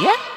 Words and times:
Yeah? 0.00 0.33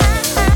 Minute? 0.00 0.49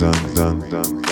dun 0.00 0.12
dun 0.34 0.70
dun. 0.70 1.09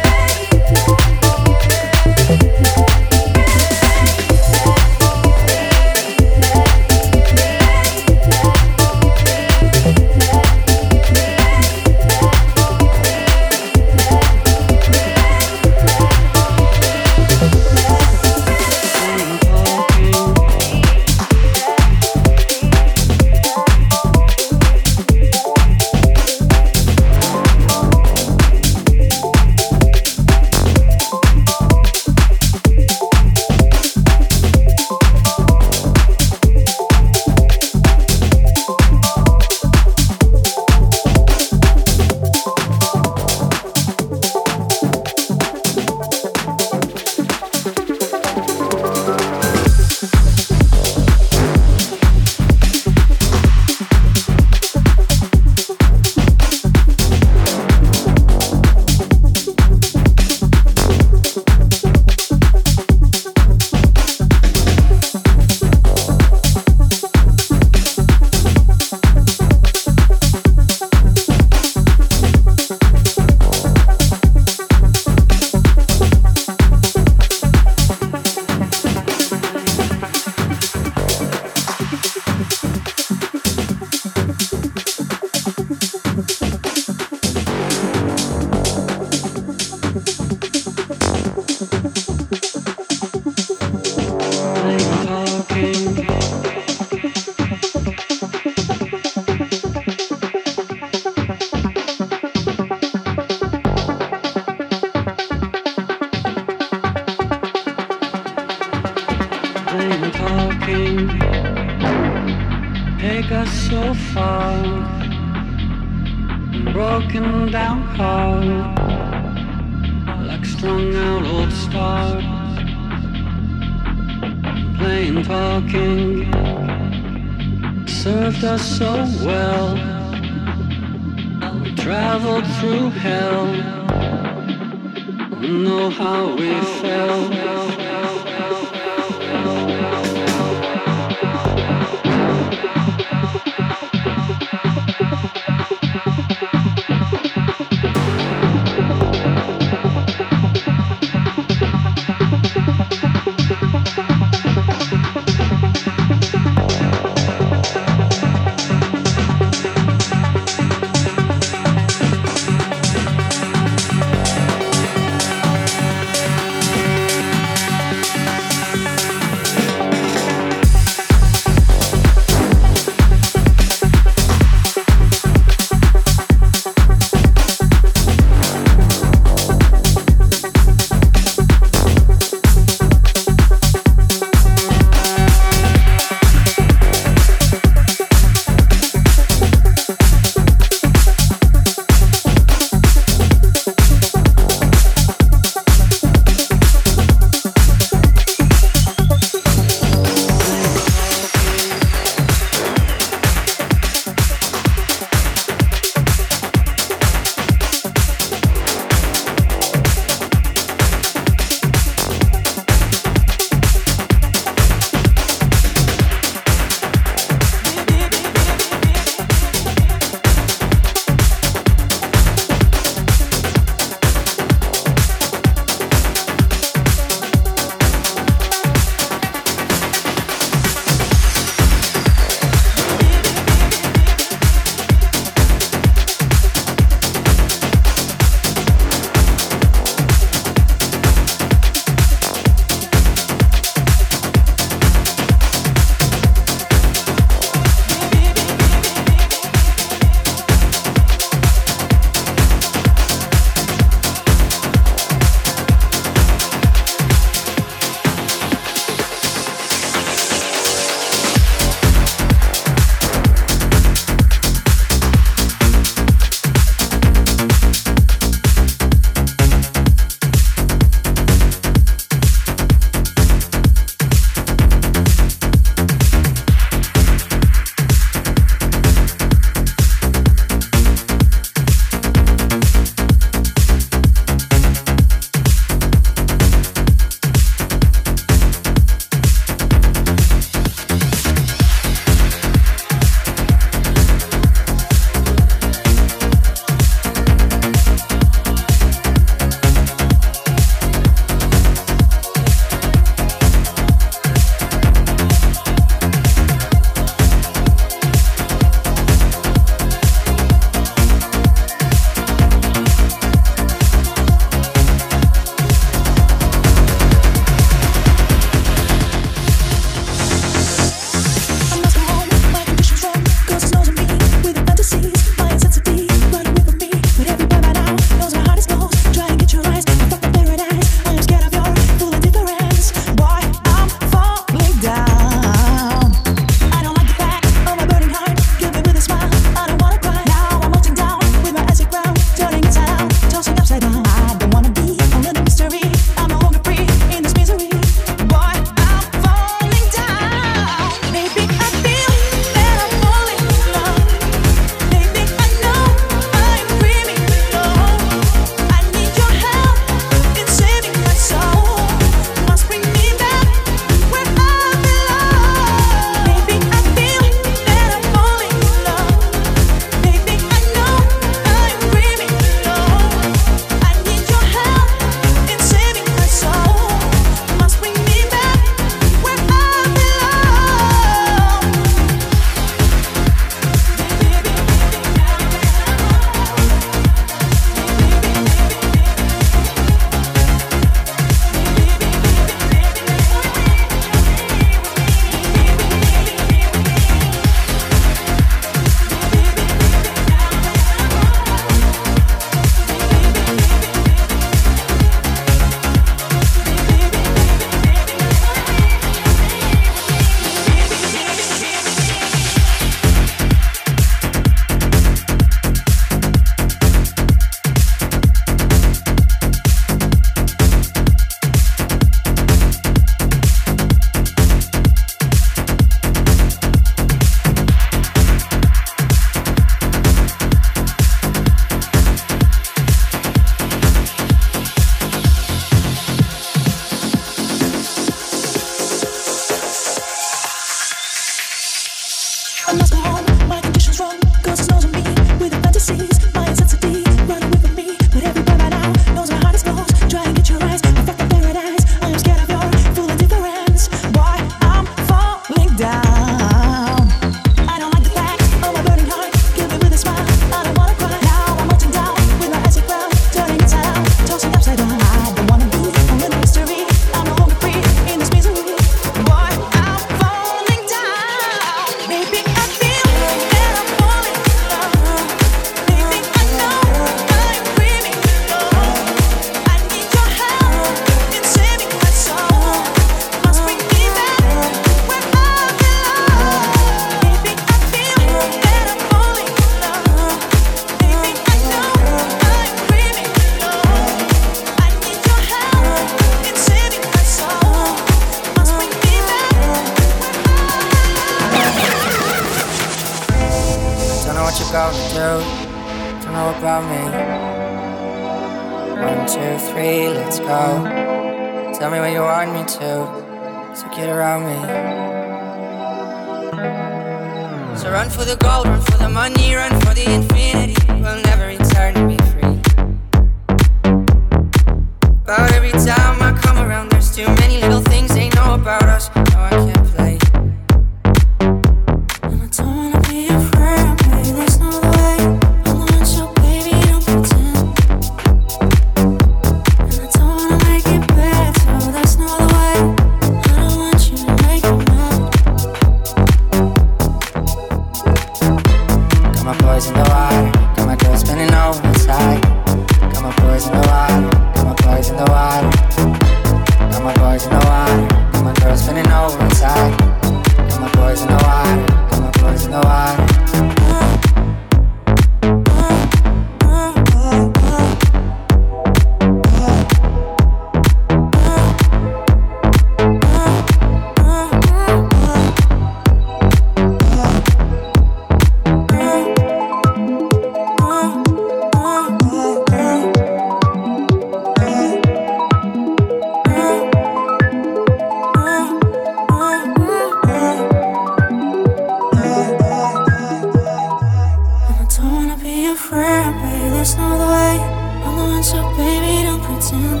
just 596.88 596.98
know 596.98 597.18
the 597.18 597.26
way 597.26 597.58
I'm 598.06 598.16
the 598.16 598.24
one, 598.32 598.42
so 598.42 598.62
baby, 598.74 599.22
don't 599.24 599.42
pretend. 599.42 600.00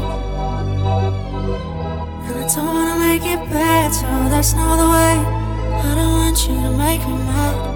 And 2.24 2.34
I 2.34 2.54
don't 2.54 2.66
wanna 2.66 2.96
make 2.98 3.24
it 3.26 3.40
bad, 3.50 3.92
so 3.92 4.06
that's 4.30 4.54
not 4.54 4.76
the 4.76 4.88
way. 4.96 5.16
I 5.84 5.94
don't 5.94 6.12
want 6.20 6.48
you 6.48 6.54
to 6.54 6.70
make 6.78 7.06
me 7.06 7.12
mad. 7.28 7.67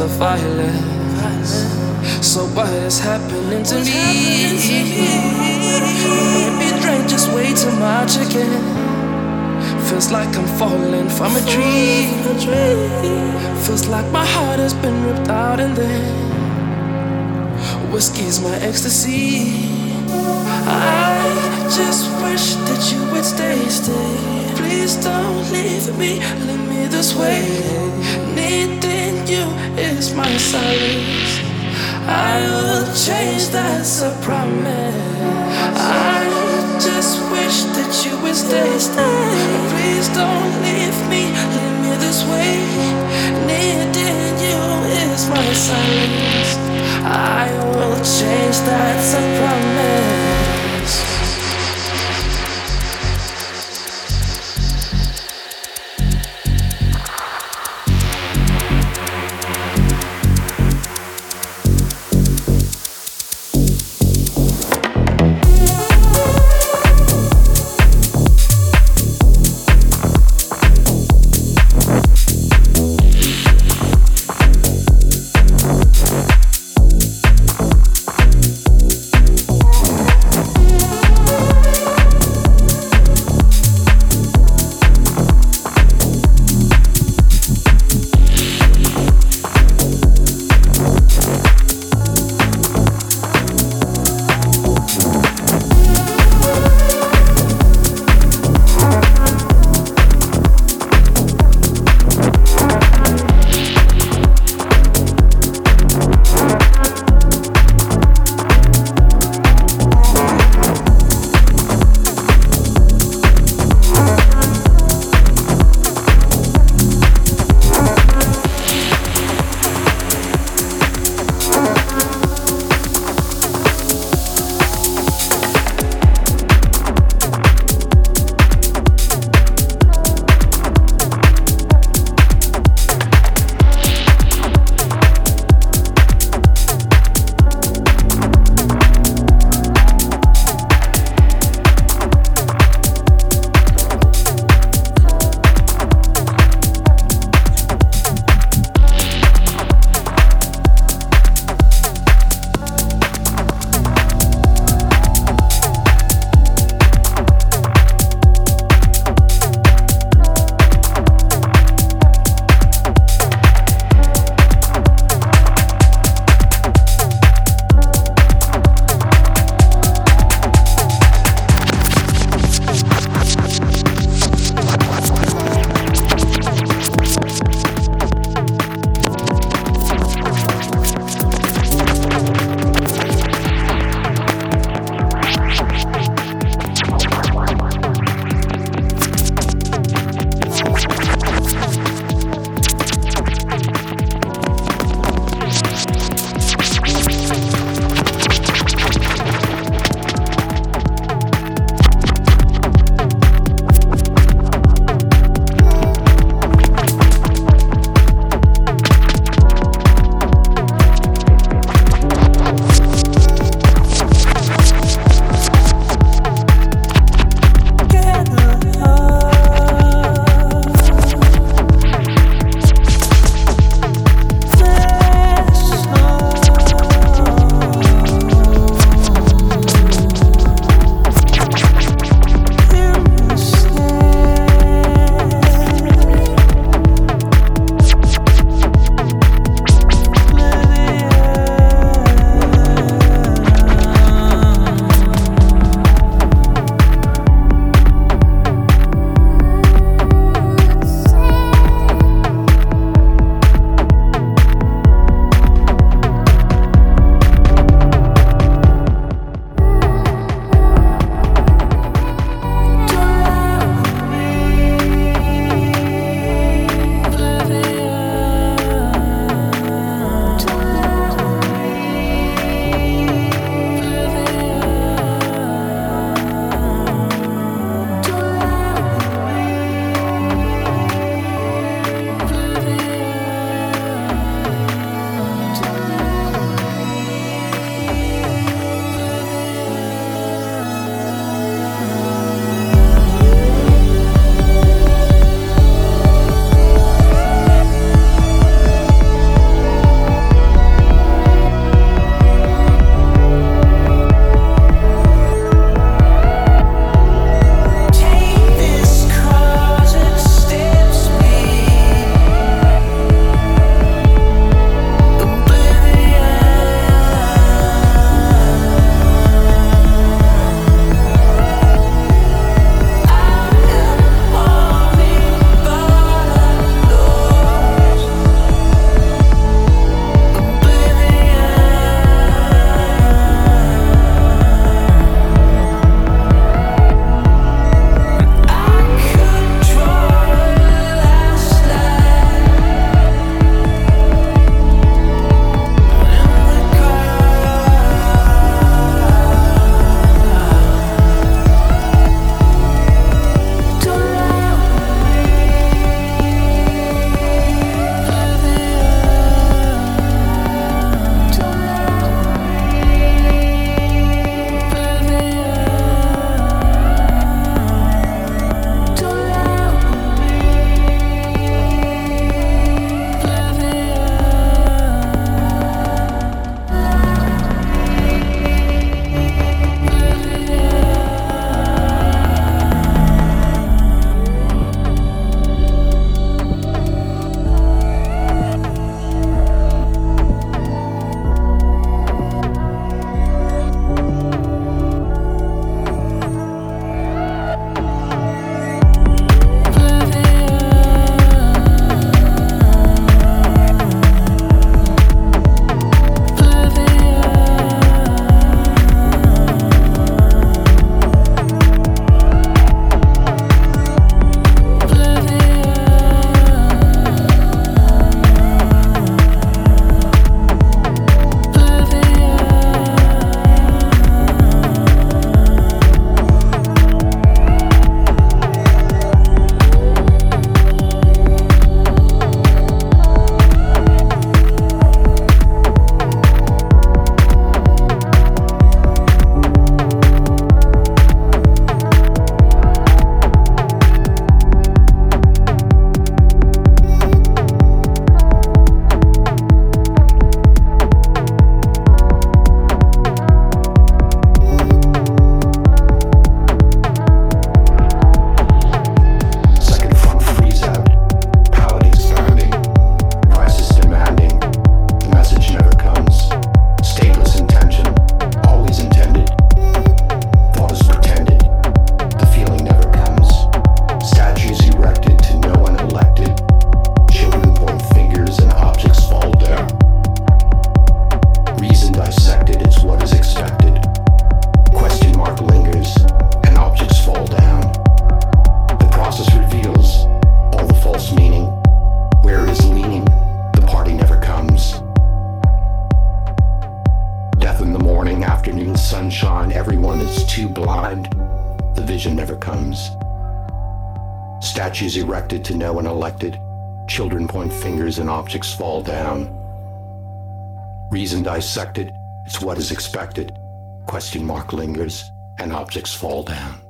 The 0.00 0.06
violence. 0.06 0.59
Dissected, 511.40 511.96
it's 512.26 512.42
what 512.42 512.58
is 512.58 512.70
expected. 512.70 513.32
Question 513.86 514.26
mark 514.26 514.52
lingers 514.52 515.10
and 515.38 515.54
objects 515.54 515.94
fall 515.94 516.22
down. 516.22 516.60